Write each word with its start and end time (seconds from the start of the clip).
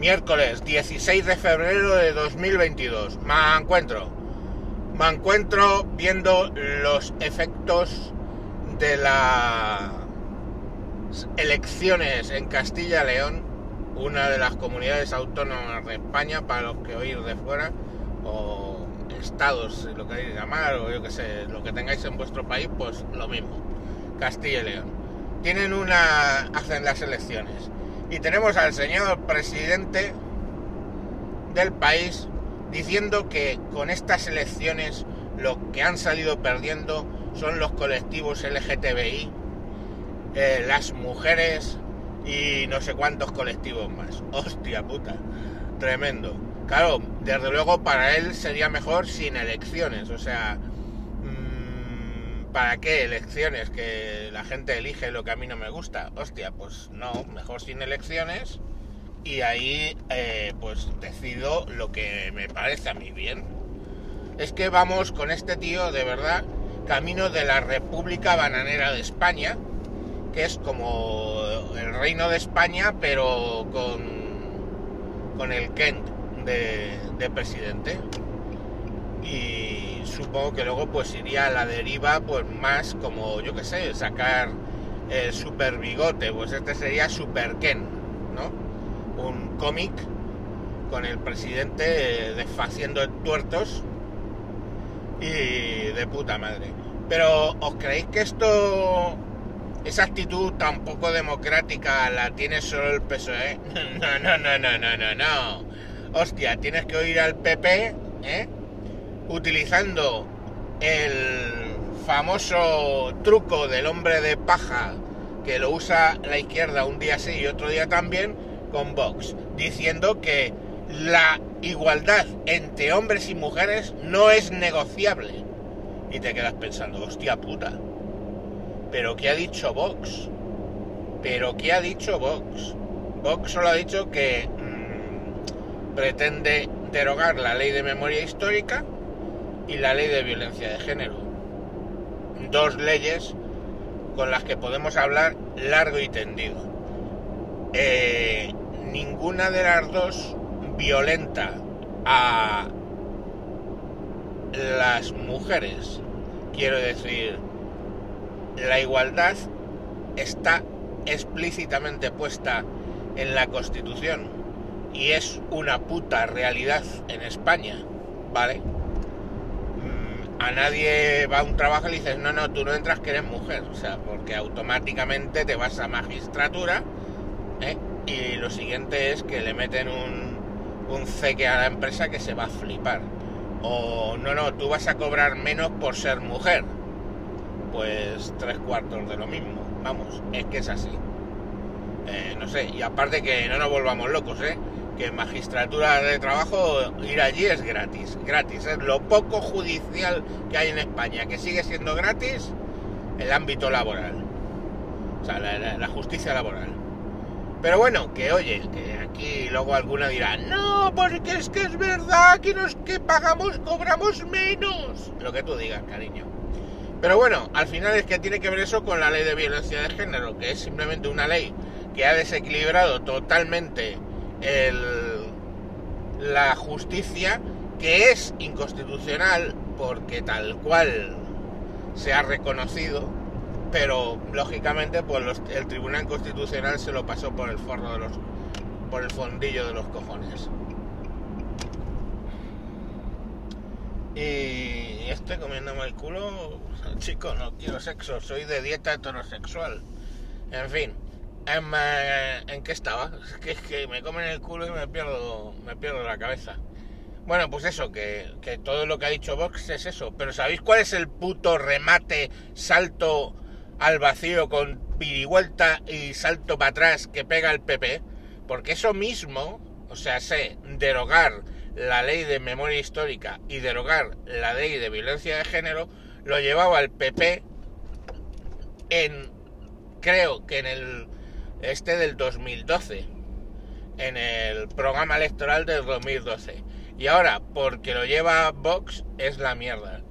Miércoles 0.00 0.64
16 0.64 1.26
de 1.26 1.36
febrero 1.36 1.94
de 1.94 2.14
2022. 2.14 3.18
Me 3.22 3.34
encuentro. 3.60 4.08
Me 4.98 5.06
encuentro 5.08 5.84
viendo 5.94 6.50
los 6.54 7.12
efectos 7.20 8.10
de 8.78 8.96
las 8.96 9.90
elecciones 11.36 12.30
en 12.30 12.46
Castilla 12.46 13.04
León, 13.04 13.42
una 13.94 14.30
de 14.30 14.38
las 14.38 14.56
comunidades 14.56 15.12
autónomas 15.12 15.84
de 15.84 15.96
España, 15.96 16.46
para 16.46 16.62
los 16.62 16.76
que 16.78 16.96
oís 16.96 17.22
de 17.22 17.36
fuera, 17.36 17.70
o 18.24 18.78
estados, 19.20 19.86
si 19.86 19.94
lo 19.94 20.08
queréis 20.08 20.34
llamar, 20.34 20.76
o 20.76 20.90
yo 20.90 21.02
que 21.02 21.10
sé, 21.10 21.44
lo 21.50 21.62
que 21.62 21.74
tengáis 21.74 22.02
en 22.06 22.16
vuestro 22.16 22.48
país, 22.48 22.70
pues 22.78 23.04
lo 23.12 23.28
mismo. 23.28 23.60
Castilla 24.18 24.60
y 24.60 24.64
León. 24.64 24.86
Tienen 25.42 25.74
una. 25.74 26.46
hacen 26.54 26.86
las 26.86 27.02
elecciones. 27.02 27.70
Y 28.10 28.18
tenemos 28.18 28.56
al 28.56 28.74
señor 28.74 29.20
presidente 29.20 30.12
del 31.54 31.72
país 31.72 32.28
diciendo 32.72 33.28
que 33.28 33.58
con 33.72 33.88
estas 33.90 34.26
elecciones 34.26 35.06
lo 35.38 35.70
que 35.72 35.82
han 35.82 35.96
salido 35.96 36.42
perdiendo 36.42 37.06
son 37.34 37.58
los 37.58 37.72
colectivos 37.72 38.44
LGTBI, 38.44 39.30
eh, 40.34 40.64
las 40.66 40.92
mujeres 40.92 41.78
y 42.24 42.66
no 42.66 42.80
sé 42.80 42.94
cuántos 42.94 43.32
colectivos 43.32 43.88
más. 43.90 44.22
Hostia 44.32 44.82
puta, 44.82 45.16
tremendo. 45.78 46.36
Claro, 46.66 47.00
desde 47.22 47.50
luego 47.50 47.82
para 47.82 48.16
él 48.16 48.34
sería 48.34 48.68
mejor 48.68 49.06
sin 49.06 49.36
elecciones, 49.36 50.10
o 50.10 50.18
sea, 50.18 50.58
¿para 52.52 52.76
qué 52.78 53.04
elecciones? 53.04 53.70
Que 53.70 54.30
la 54.32 54.44
gente 54.44 54.78
elige 54.78 55.10
lo 55.10 55.24
que 55.24 55.30
a 55.30 55.36
mí 55.36 55.46
no 55.46 55.56
me 55.56 55.70
gusta. 55.70 56.10
Hostia, 56.16 56.50
pues 56.50 56.90
no, 56.92 57.24
mejor 57.32 57.60
sin 57.60 57.82
elecciones 57.82 58.60
y 59.24 59.42
ahí 59.42 59.96
eh, 60.08 60.54
pues 60.60 60.88
decido 61.00 61.66
lo 61.66 61.92
que 61.92 62.32
me 62.34 62.48
parece 62.48 62.90
a 62.90 62.94
mí 62.94 63.10
bien. 63.10 63.44
Es 64.38 64.52
que 64.52 64.68
vamos 64.68 65.12
con 65.12 65.30
este 65.30 65.56
tío 65.56 65.92
de 65.92 66.04
verdad 66.04 66.44
camino 66.86 67.28
de 67.28 67.44
la 67.44 67.60
República 67.60 68.36
Bananera 68.36 68.92
de 68.92 69.00
España, 69.00 69.56
que 70.32 70.44
es 70.44 70.58
como 70.58 71.42
el 71.78 71.94
reino 71.94 72.28
de 72.28 72.36
España 72.36 72.94
pero 73.00 73.66
con, 73.72 75.36
con 75.36 75.52
el 75.52 75.70
Kent 75.74 76.06
de, 76.44 77.30
presidente 77.34 77.98
y 79.22 79.89
supongo 80.04 80.52
que 80.52 80.64
luego 80.64 80.86
pues 80.86 81.14
iría 81.14 81.46
a 81.46 81.50
la 81.50 81.66
deriva 81.66 82.20
pues 82.20 82.44
más 82.60 82.96
como 83.00 83.40
yo 83.40 83.54
que 83.54 83.64
sé 83.64 83.94
sacar 83.94 84.50
el 85.10 85.32
super 85.32 85.78
bigote 85.78 86.32
pues 86.32 86.52
este 86.52 86.74
sería 86.74 87.08
super 87.08 87.56
Ken 87.56 87.84
no 88.34 88.70
un 89.22 89.56
cómic 89.58 89.92
con 90.90 91.04
el 91.04 91.18
presidente 91.18 92.34
desfaciendo 92.34 93.08
tuertos 93.08 93.84
y 95.20 95.92
de 95.92 96.06
puta 96.10 96.38
madre. 96.38 96.72
Pero 97.08 97.56
os 97.60 97.74
creéis 97.76 98.06
que 98.06 98.20
esto 98.20 99.16
esa 99.84 100.04
actitud 100.04 100.52
tan 100.54 100.80
poco 100.84 101.10
democrática 101.12 102.10
la 102.10 102.30
tiene 102.32 102.60
solo 102.60 102.90
el 102.90 103.02
PSOE 103.02 103.58
no 104.00 104.18
no 104.18 104.36
no 104.38 104.58
no 104.58 104.78
no 104.78 104.96
no 104.96 105.14
no. 105.14 105.64
Hostia, 106.12 106.56
tienes 106.56 106.86
que 106.86 106.96
oír 106.96 107.20
al 107.20 107.36
PP, 107.36 107.94
¿eh? 108.24 108.48
Utilizando 109.30 110.26
el 110.80 111.76
famoso 112.04 113.14
truco 113.22 113.68
del 113.68 113.86
hombre 113.86 114.20
de 114.20 114.36
paja 114.36 114.94
que 115.44 115.58
lo 115.60 115.70
usa 115.70 116.18
la 116.24 116.38
izquierda 116.38 116.84
un 116.84 116.98
día 116.98 117.18
sí 117.18 117.38
y 117.40 117.46
otro 117.46 117.68
día 117.68 117.86
también 117.86 118.34
con 118.72 118.94
Vox, 118.94 119.36
diciendo 119.56 120.20
que 120.20 120.52
la 120.88 121.40
igualdad 121.62 122.26
entre 122.46 122.92
hombres 122.92 123.28
y 123.28 123.34
mujeres 123.34 123.94
no 124.02 124.30
es 124.30 124.50
negociable. 124.50 125.44
Y 126.10 126.18
te 126.18 126.34
quedas 126.34 126.54
pensando, 126.54 127.04
hostia 127.04 127.36
puta, 127.36 127.72
¿pero 128.90 129.14
qué 129.14 129.28
ha 129.28 129.34
dicho 129.34 129.72
Vox? 129.72 130.28
¿Pero 131.22 131.56
qué 131.56 131.72
ha 131.72 131.80
dicho 131.80 132.18
Vox? 132.18 132.74
Vox 133.22 133.52
solo 133.52 133.68
ha 133.68 133.74
dicho 133.74 134.10
que 134.10 134.48
pretende 135.94 136.68
derogar 136.90 137.38
la 137.38 137.54
ley 137.54 137.70
de 137.70 137.84
memoria 137.84 138.22
histórica 138.22 138.84
y 139.68 139.78
la 139.78 139.94
ley 139.94 140.08
de 140.08 140.22
violencia 140.22 140.70
de 140.70 140.78
género. 140.78 141.14
Dos 142.50 142.76
leyes 142.76 143.34
con 144.16 144.30
las 144.30 144.44
que 144.44 144.56
podemos 144.56 144.96
hablar 144.96 145.36
largo 145.56 145.98
y 145.98 146.08
tendido. 146.08 146.56
Eh, 147.72 148.52
ninguna 148.90 149.50
de 149.50 149.62
las 149.62 149.92
dos 149.92 150.36
violenta 150.76 151.52
a 152.04 152.68
las 154.52 155.12
mujeres. 155.12 156.00
Quiero 156.52 156.78
decir, 156.78 157.38
la 158.56 158.80
igualdad 158.80 159.36
está 160.16 160.62
explícitamente 161.06 162.10
puesta 162.10 162.64
en 163.16 163.34
la 163.34 163.46
Constitución 163.46 164.28
y 164.92 165.12
es 165.12 165.40
una 165.50 165.78
puta 165.78 166.26
realidad 166.26 166.82
en 167.08 167.22
España, 167.22 167.76
¿vale? 168.32 168.60
A 170.40 170.52
nadie 170.52 171.26
va 171.26 171.40
a 171.40 171.42
un 171.42 171.56
trabajo 171.56 171.88
y 171.88 171.92
le 171.92 171.98
dices, 171.98 172.18
no, 172.18 172.32
no, 172.32 172.50
tú 172.50 172.64
no 172.64 172.72
entras 172.72 173.00
que 173.00 173.10
eres 173.10 173.24
mujer, 173.24 173.62
o 173.70 173.74
sea, 173.74 173.98
porque 173.98 174.34
automáticamente 174.34 175.44
te 175.44 175.54
vas 175.54 175.78
a 175.78 175.86
magistratura 175.86 176.82
¿eh? 177.60 177.76
y 178.06 178.36
lo 178.36 178.48
siguiente 178.48 179.12
es 179.12 179.22
que 179.22 179.42
le 179.42 179.52
meten 179.52 179.88
un, 179.88 180.38
un 180.88 181.06
ceque 181.06 181.46
a 181.46 181.56
la 181.56 181.66
empresa 181.66 182.08
que 182.08 182.18
se 182.18 182.32
va 182.32 182.44
a 182.44 182.48
flipar. 182.48 183.02
O 183.62 184.16
no, 184.16 184.34
no, 184.34 184.54
tú 184.54 184.70
vas 184.70 184.88
a 184.88 184.94
cobrar 184.94 185.36
menos 185.36 185.70
por 185.78 185.94
ser 185.94 186.20
mujer. 186.20 186.64
Pues 187.72 188.32
tres 188.38 188.58
cuartos 188.58 189.08
de 189.08 189.16
lo 189.16 189.26
mismo. 189.26 189.62
Vamos, 189.84 190.22
es 190.32 190.46
que 190.46 190.58
es 190.58 190.68
así. 190.70 190.90
Eh, 192.06 192.34
no 192.38 192.48
sé, 192.48 192.64
y 192.64 192.82
aparte 192.82 193.22
que 193.22 193.46
no 193.48 193.58
nos 193.58 193.68
volvamos 193.68 194.10
locos, 194.10 194.40
¿eh? 194.40 194.56
Que 195.00 195.10
magistratura 195.12 196.02
de 196.02 196.18
trabajo 196.18 196.92
ir 197.02 197.22
allí 197.22 197.46
es 197.46 197.62
gratis, 197.62 198.18
gratis, 198.26 198.66
es 198.66 198.76
lo 198.80 199.00
poco 199.00 199.40
judicial 199.40 200.22
que 200.50 200.58
hay 200.58 200.68
en 200.68 200.78
España, 200.78 201.24
que 201.24 201.38
sigue 201.38 201.64
siendo 201.64 201.94
gratis 201.94 202.52
el 203.18 203.32
ámbito 203.32 203.70
laboral, 203.70 204.22
o 205.22 205.24
sea, 205.24 205.38
la, 205.38 205.88
justicia 205.88 206.34
laboral. 206.34 206.68
Pero 207.62 207.78
bueno, 207.78 208.12
que 208.12 208.30
oye, 208.30 208.60
que 208.74 208.98
aquí 208.98 209.48
luego 209.48 209.74
alguna 209.74 210.08
dirá, 210.08 210.36
no, 210.36 210.92
porque 210.94 211.32
es 211.32 211.48
que 211.48 211.62
es 211.62 211.78
verdad 211.78 212.38
que 212.40 212.52
los 212.52 212.74
que 212.84 213.00
pagamos 213.00 213.58
cobramos 213.60 214.26
menos. 214.26 215.12
Lo 215.18 215.32
que 215.32 215.42
tú 215.42 215.56
digas, 215.56 215.82
cariño. 215.88 216.26
Pero 217.00 217.16
bueno, 217.16 217.48
al 217.54 217.68
final 217.68 217.96
es 217.96 218.04
que 218.04 218.18
tiene 218.18 218.38
que 218.38 218.50
ver 218.50 218.58
eso 218.58 218.84
con 218.84 219.00
la 219.00 219.10
ley 219.10 219.24
de 219.24 219.34
violencia 219.34 219.80
de 219.80 219.88
género, 219.94 220.36
que 220.36 220.50
es 220.50 220.60
simplemente 220.60 221.08
una 221.08 221.26
ley 221.26 221.54
que 221.94 222.04
ha 222.04 222.12
desequilibrado 222.12 223.00
totalmente 223.00 223.96
la 226.20 226.56
justicia 226.56 227.40
que 227.78 228.10
es 228.10 228.34
inconstitucional 228.38 229.54
porque 229.78 230.22
tal 230.22 230.56
cual 230.56 231.16
se 231.94 232.12
ha 232.12 232.22
reconocido, 232.22 233.08
pero 233.72 234.18
lógicamente 234.32 235.02
pues 235.02 235.40
el 235.50 235.66
Tribunal 235.66 236.06
Constitucional 236.06 236.78
se 236.78 236.92
lo 236.92 237.06
pasó 237.06 237.30
por 237.32 237.50
el 237.50 237.58
forro 237.58 237.92
de 237.92 237.98
los 237.98 238.12
por 238.90 239.04
el 239.04 239.10
fondillo 239.10 239.66
de 239.66 239.74
los 239.74 239.86
cojones. 239.86 240.48
Y 244.16 245.08
estoy 245.08 245.38
comiéndome 245.38 245.84
el 245.84 245.94
culo, 245.94 246.58
chico, 246.98 247.34
no 247.34 247.52
quiero 247.52 247.78
sexo, 247.80 248.20
soy 248.20 248.44
de 248.44 248.60
dieta 248.60 248.92
heterosexual. 248.92 249.82
En 250.50 250.68
fin, 250.68 250.92
¿En, 251.56 251.64
¿En 252.48 252.62
qué 252.62 252.72
estaba? 252.72 253.10
Es 253.46 253.60
que, 253.60 253.86
me 253.88 254.02
comen 254.02 254.26
el 254.26 254.40
culo 254.40 254.66
y 254.66 254.70
me 254.70 254.86
pierdo, 254.88 255.52
me 255.64 255.76
pierdo 255.76 256.02
la 256.02 256.18
cabeza. 256.18 256.58
Bueno, 257.26 257.50
pues 257.50 257.64
eso, 257.64 257.92
que, 257.92 258.34
que, 258.40 258.58
todo 258.58 258.86
lo 258.86 258.98
que 258.98 259.06
ha 259.06 259.10
dicho 259.10 259.36
Vox 259.36 259.68
es 259.70 259.86
eso. 259.86 260.12
Pero 260.16 260.32
¿sabéis 260.32 260.60
cuál 260.60 260.80
es 260.80 260.92
el 260.92 261.08
puto 261.08 261.58
remate, 261.58 262.30
salto 262.54 263.34
al 263.78 263.98
vacío 263.98 264.48
con 264.48 264.80
pirivuelta 264.98 265.80
y 265.86 266.14
salto 266.14 266.58
para 266.58 266.70
atrás 266.70 267.08
que 267.08 267.24
pega 267.24 267.50
el 267.50 267.60
PP? 267.60 268.02
Porque 268.46 268.72
eso 268.72 268.94
mismo, 268.94 269.60
o 269.88 269.96
sea, 269.96 270.20
sé, 270.20 270.58
derogar 270.64 271.44
la 271.74 272.02
ley 272.02 272.24
de 272.24 272.40
memoria 272.40 272.78
histórica 272.78 273.40
y 273.48 273.58
derogar 273.58 274.16
la 274.26 274.54
ley 274.54 274.78
de 274.78 274.90
violencia 274.90 275.36
de 275.38 275.44
género, 275.44 275.88
lo 276.24 276.40
llevaba 276.40 276.80
el 276.80 276.90
PP 276.90 277.42
en, 278.90 279.30
creo 280.00 280.46
que 280.46 280.58
en 280.58 280.66
el 280.66 281.08
este 281.62 281.96
del 281.96 282.16
2012, 282.16 283.06
en 283.98 284.16
el 284.16 284.68
programa 284.68 285.16
electoral 285.16 285.66
del 285.66 285.84
2012. 285.84 286.64
Y 286.98 287.06
ahora, 287.06 287.40
porque 287.54 287.94
lo 287.94 288.04
lleva 288.04 288.50
Vox, 288.50 289.04
es 289.18 289.38
la 289.38 289.54
mierda. 289.54 290.02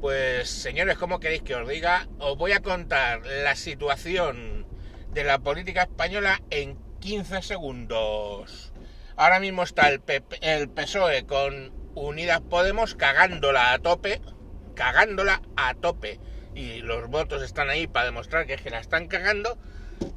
Pues 0.00 0.48
señores, 0.48 0.96
¿cómo 0.96 1.18
queréis 1.18 1.42
que 1.42 1.54
os 1.54 1.68
diga? 1.68 2.08
Os 2.18 2.38
voy 2.38 2.52
a 2.52 2.60
contar 2.60 3.20
la 3.26 3.56
situación 3.56 4.66
de 5.12 5.24
la 5.24 5.40
política 5.40 5.82
española 5.82 6.40
en 6.50 6.78
15 7.00 7.42
segundos. 7.42 8.72
Ahora 9.16 9.40
mismo 9.40 9.64
está 9.64 9.88
el, 9.88 10.68
PSOE 10.70 11.26
con 11.26 11.72
Unidas 11.94 12.40
Podemos 12.40 12.94
cagándola 12.94 13.72
a 13.72 13.78
tope, 13.80 14.20
cagándola 14.76 15.42
a 15.56 15.74
tope. 15.74 16.20
Y 16.54 16.82
los 16.82 17.08
votos 17.08 17.42
están 17.42 17.68
ahí 17.68 17.86
para 17.88 18.06
demostrar 18.06 18.46
que, 18.46 18.54
es 18.54 18.62
que 18.62 18.70
la 18.70 18.78
están 18.78 19.08
cagando. 19.08 19.58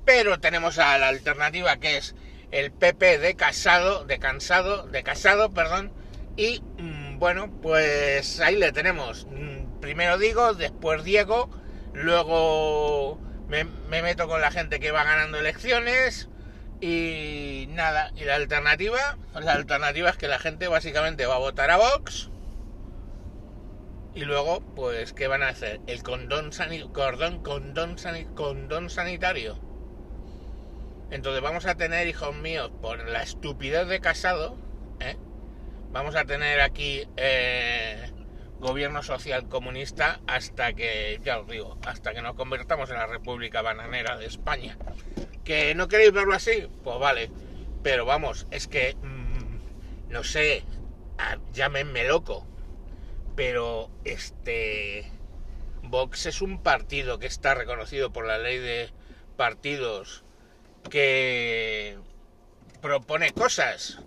Pero 0.06 0.40
tenemos 0.40 0.78
a 0.80 0.98
la 0.98 1.08
alternativa 1.08 1.78
que 1.78 1.98
es 1.98 2.16
el 2.52 2.72
PP 2.72 3.20
de 3.20 3.36
Casado, 3.36 4.06
de 4.06 4.20
Cansado, 4.20 4.88
de 4.88 5.04
Casado, 5.04 5.52
perdón. 5.52 5.92
Y 6.36 6.62
mm, 6.78 7.20
bueno, 7.20 7.50
pues 7.62 8.40
ahí 8.40 8.56
le 8.56 8.72
tenemos. 8.72 9.28
Mm, 9.30 9.80
primero 9.80 10.18
digo, 10.18 10.54
después 10.54 11.04
Diego, 11.04 11.50
luego 11.94 13.20
me, 13.48 13.64
me 13.64 14.02
meto 14.02 14.28
con 14.28 14.42
la 14.42 14.52
gente 14.52 14.80
que 14.80 14.92
va 14.92 15.04
ganando 15.04 15.40
elecciones 15.40 16.30
y 16.82 17.68
nada, 17.70 18.12
y 18.16 18.24
la 18.24 18.36
alternativa, 18.36 19.18
la 19.40 19.54
alternativa 19.54 20.10
es 20.10 20.18
que 20.18 20.28
la 20.28 20.40
gente 20.40 20.68
básicamente 20.68 21.28
va 21.28 21.36
a 21.36 21.40
votar 21.40 21.70
a 21.70 21.78
Vox. 21.78 22.32
Y 24.14 24.22
luego, 24.22 24.62
pues, 24.76 25.14
¿qué 25.14 25.28
van 25.28 25.44
a 25.44 25.50
hacer? 25.50 25.80
El 25.88 26.04
condón, 26.04 26.52
cordón, 26.92 27.44
condón, 27.44 27.96
condón 28.36 28.90
sanitario. 28.90 29.71
Entonces 31.12 31.42
vamos 31.42 31.66
a 31.66 31.76
tener, 31.76 32.08
hijos 32.08 32.34
míos, 32.34 32.72
por 32.82 33.06
la 33.08 33.22
estupidez 33.22 33.86
de 33.88 34.00
casado, 34.00 34.58
¿eh? 35.02 35.18
vamos 35.92 36.16
a 36.16 36.24
tener 36.24 36.62
aquí 36.62 37.06
eh, 37.18 38.10
gobierno 38.60 39.04
social 39.04 39.50
comunista 39.50 40.22
hasta 40.26 40.72
que, 40.72 41.20
ya 41.22 41.40
os 41.40 41.48
digo, 41.50 41.78
hasta 41.86 42.14
que 42.14 42.22
nos 42.22 42.36
convertamos 42.36 42.90
en 42.90 42.96
la 42.96 43.08
República 43.08 43.62
Bananera 43.62 44.18
de 44.18 44.26
España. 44.26 44.78
¿Que 45.44 45.76
no 45.76 45.90
queréis 45.90 46.14
verlo 46.14 46.34
así? 46.34 46.70
Pues 46.82 46.98
vale. 46.98 47.30
Pero 47.84 48.06
vamos, 48.06 48.48
es 48.50 48.70
que, 48.70 48.96
mm, 48.96 50.12
no 50.12 50.24
sé, 50.24 50.64
llámenme 51.52 52.06
loco, 52.06 52.48
pero 53.36 53.92
este... 54.06 55.12
Vox 55.84 56.26
es 56.28 56.42
un 56.42 56.64
partido 56.64 57.20
que 57.20 57.28
está 57.28 57.54
reconocido 57.54 58.14
por 58.14 58.26
la 58.26 58.38
ley 58.38 58.60
de 58.60 58.92
partidos 59.36 60.24
que 60.90 61.98
propone 62.82 63.32
cosas. 63.32 64.00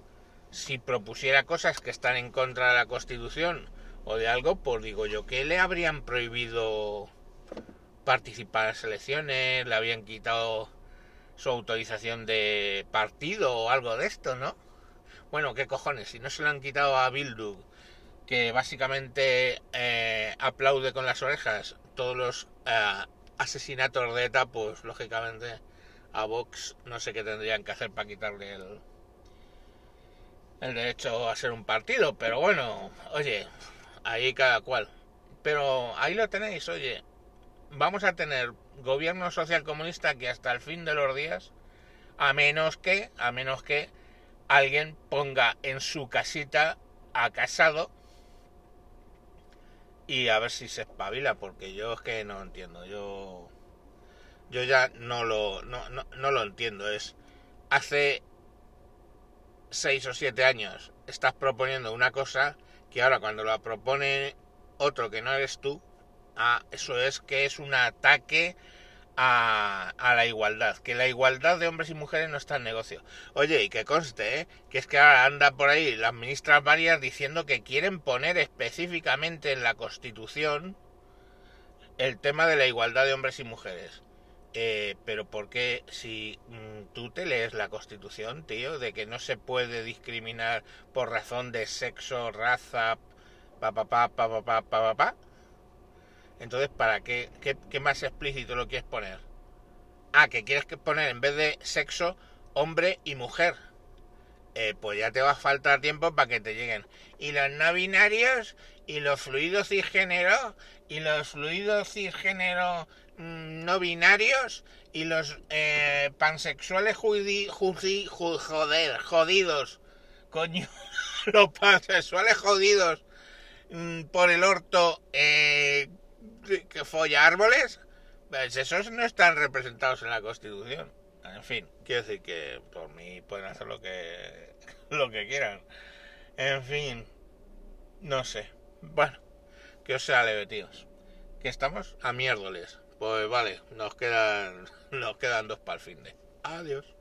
Si 0.50 0.78
propusiera 0.78 1.44
cosas 1.44 1.80
que 1.80 1.90
están 1.90 2.16
en 2.16 2.30
contra 2.30 2.68
de 2.68 2.74
la 2.74 2.86
Constitución 2.86 3.68
o 4.04 4.16
de 4.16 4.28
algo, 4.28 4.56
pues 4.56 4.82
digo 4.82 5.06
yo 5.06 5.26
que 5.26 5.44
le 5.44 5.58
habrían 5.58 6.02
prohibido 6.02 7.08
participar 8.04 8.64
en 8.64 8.68
las 8.68 8.84
elecciones, 8.84 9.66
le 9.66 9.74
habían 9.74 10.04
quitado 10.04 10.68
su 11.36 11.48
autorización 11.50 12.26
de 12.26 12.86
partido 12.92 13.56
o 13.56 13.70
algo 13.70 13.96
de 13.96 14.06
esto, 14.06 14.36
¿no? 14.36 14.56
Bueno, 15.30 15.54
qué 15.54 15.66
cojones, 15.66 16.08
si 16.10 16.20
no 16.20 16.30
se 16.30 16.42
lo 16.42 16.50
han 16.50 16.60
quitado 16.60 16.96
a 16.96 17.10
Bildu, 17.10 17.56
que 18.26 18.52
básicamente 18.52 19.60
eh, 19.72 20.34
aplaude 20.38 20.92
con 20.92 21.06
las 21.06 21.22
orejas 21.22 21.76
todos 21.96 22.16
los 22.16 22.48
eh, 22.66 23.04
asesinatos 23.38 24.14
de 24.14 24.24
ETA, 24.26 24.46
pues 24.46 24.84
lógicamente 24.84 25.60
a 26.14 26.24
Vox 26.26 26.76
no 26.86 27.00
sé 27.00 27.12
qué 27.12 27.24
tendrían 27.24 27.64
que 27.64 27.72
hacer 27.72 27.90
para 27.90 28.08
quitarle 28.08 28.54
el, 28.54 28.80
el 30.60 30.74
derecho 30.74 31.28
a 31.28 31.36
ser 31.36 31.52
un 31.52 31.64
partido, 31.64 32.16
pero 32.16 32.40
bueno, 32.40 32.90
oye, 33.12 33.46
ahí 34.04 34.32
cada 34.32 34.60
cual. 34.60 34.88
Pero 35.42 35.94
ahí 35.98 36.14
lo 36.14 36.28
tenéis, 36.30 36.68
oye, 36.68 37.02
vamos 37.72 38.04
a 38.04 38.14
tener 38.14 38.52
gobierno 38.82 39.30
social 39.30 39.64
comunista 39.64 40.14
que 40.14 40.28
hasta 40.28 40.52
el 40.52 40.60
fin 40.60 40.84
de 40.84 40.94
los 40.94 41.14
días, 41.14 41.52
a 42.16 42.32
menos 42.32 42.76
que, 42.76 43.10
a 43.18 43.32
menos 43.32 43.62
que 43.62 43.90
alguien 44.48 44.96
ponga 45.10 45.56
en 45.62 45.80
su 45.80 46.08
casita 46.08 46.78
a 47.12 47.30
casado 47.30 47.90
y 50.06 50.28
a 50.28 50.38
ver 50.38 50.50
si 50.50 50.68
se 50.68 50.82
espabila, 50.82 51.34
porque 51.34 51.74
yo 51.74 51.94
es 51.94 52.00
que 52.02 52.24
no 52.24 52.40
entiendo, 52.40 52.86
yo 52.86 53.48
yo 54.50 54.62
ya 54.64 54.90
no 54.94 55.24
lo 55.24 55.62
no, 55.62 55.88
no, 55.90 56.04
no 56.16 56.30
lo 56.30 56.42
entiendo, 56.42 56.90
es 56.90 57.14
hace 57.70 58.22
seis 59.70 60.06
o 60.06 60.14
siete 60.14 60.44
años 60.44 60.92
estás 61.06 61.32
proponiendo 61.32 61.92
una 61.92 62.12
cosa 62.12 62.56
que 62.90 63.02
ahora 63.02 63.20
cuando 63.20 63.44
la 63.44 63.58
propone 63.58 64.36
otro 64.78 65.10
que 65.10 65.22
no 65.22 65.32
eres 65.32 65.58
tú, 65.58 65.82
ah, 66.36 66.62
eso 66.70 66.98
es 66.98 67.20
que 67.20 67.44
es 67.44 67.58
un 67.58 67.74
ataque 67.74 68.56
a, 69.16 69.92
a, 69.98 70.14
la 70.14 70.26
igualdad, 70.26 70.76
que 70.78 70.94
la 70.94 71.06
igualdad 71.06 71.58
de 71.58 71.68
hombres 71.68 71.90
y 71.90 71.94
mujeres 71.94 72.28
no 72.28 72.36
está 72.36 72.56
en 72.56 72.64
negocio. 72.64 73.02
Oye, 73.34 73.62
y 73.62 73.68
que 73.68 73.84
conste, 73.84 74.40
¿eh? 74.40 74.48
que 74.70 74.78
es 74.78 74.86
que 74.86 74.98
ahora 74.98 75.24
anda 75.24 75.52
por 75.52 75.68
ahí 75.68 75.94
las 75.94 76.12
ministras 76.12 76.62
varias 76.64 77.00
diciendo 77.00 77.46
que 77.46 77.62
quieren 77.62 78.00
poner 78.00 78.38
específicamente 78.38 79.52
en 79.52 79.62
la 79.62 79.74
Constitución 79.74 80.76
el 81.98 82.18
tema 82.18 82.46
de 82.46 82.56
la 82.56 82.66
igualdad 82.66 83.04
de 83.04 83.14
hombres 83.14 83.38
y 83.38 83.44
mujeres. 83.44 84.02
Eh, 84.54 84.94
pero 85.04 85.24
porque 85.24 85.82
si 85.88 86.38
mm, 86.48 86.94
tú 86.94 87.10
te 87.10 87.26
lees 87.26 87.54
la 87.54 87.68
Constitución, 87.68 88.46
tío, 88.46 88.78
de 88.78 88.92
que 88.92 89.04
no 89.04 89.18
se 89.18 89.36
puede 89.36 89.82
discriminar 89.82 90.62
por 90.92 91.10
razón 91.10 91.50
de 91.50 91.66
sexo, 91.66 92.30
raza, 92.30 92.98
pa 93.60 93.72
pa 93.72 93.84
pa 93.84 94.08
pa 94.08 94.28
pa 94.28 94.42
pa 94.42 94.62
pa, 94.62 94.94
pa 94.94 95.14
entonces 96.40 96.68
para 96.68 97.00
qué, 97.00 97.30
qué, 97.40 97.56
qué 97.70 97.80
más 97.80 98.02
explícito 98.02 98.54
lo 98.54 98.68
quieres 98.68 98.88
poner? 98.88 99.18
Ah, 100.12 100.28
que 100.28 100.44
quieres 100.44 100.66
poner 100.78 101.08
en 101.10 101.20
vez 101.20 101.34
de 101.36 101.58
sexo 101.62 102.16
hombre 102.52 103.00
y 103.04 103.14
mujer. 103.14 103.54
Eh, 104.54 104.74
pues 104.80 104.98
ya 104.98 105.10
te 105.10 105.20
va 105.20 105.32
a 105.32 105.36
faltar 105.36 105.80
tiempo 105.80 106.14
para 106.14 106.28
que 106.28 106.40
te 106.40 106.54
lleguen. 106.54 106.86
Y 107.18 107.32
los 107.32 107.50
no 107.50 107.72
binarios, 107.72 108.56
y 108.86 109.00
los 109.00 109.20
fluidos 109.20 109.68
cisgénero, 109.68 110.54
y 110.88 111.00
los 111.00 111.28
fluidos 111.28 111.92
cisgénero 111.92 112.86
no 113.18 113.78
binarios 113.78 114.64
y 114.92 115.04
los 115.04 115.38
eh, 115.50 116.10
pansexuales 116.18 116.96
judi, 116.96 117.46
joder, 117.48 118.98
jodidos. 118.98 119.80
Coño, 120.30 120.68
los 121.26 121.48
pansexuales 121.50 122.36
jodidos 122.36 123.04
mm, 123.70 124.04
por 124.04 124.30
el 124.30 124.42
orto 124.44 125.02
eh, 125.12 125.88
que 126.68 126.84
folla 126.84 127.26
árboles, 127.26 127.80
pues 128.30 128.56
esos 128.56 128.90
no 128.90 129.04
están 129.04 129.36
representados 129.36 130.02
en 130.02 130.10
la 130.10 130.20
Constitución. 130.20 130.92
En 131.24 131.42
fin, 131.42 131.66
quiero 131.84 132.02
decir 132.02 132.20
que 132.22 132.60
por 132.72 132.88
mí 132.90 133.20
pueden 133.22 133.46
hacer 133.46 133.66
lo 133.66 133.80
que 133.80 134.54
lo 134.90 135.10
que 135.10 135.26
quieran. 135.26 135.62
En 136.36 136.62
fin, 136.62 137.04
no 138.00 138.24
sé. 138.24 138.50
Bueno, 138.80 139.18
que 139.84 139.94
os 139.94 140.04
sea 140.04 140.24
leve, 140.24 140.46
tíos. 140.46 140.86
Que 141.40 141.48
estamos 141.48 141.96
a 142.02 142.12
miércoles. 142.12 142.78
Pues 143.04 143.28
vale, 143.28 143.60
nos 143.76 143.94
quedan, 143.96 144.64
nos 144.90 145.18
quedan 145.18 145.46
dos 145.46 145.58
para 145.58 145.74
el 145.74 145.80
fin 145.80 146.02
de. 146.02 146.14
Adiós. 146.42 146.93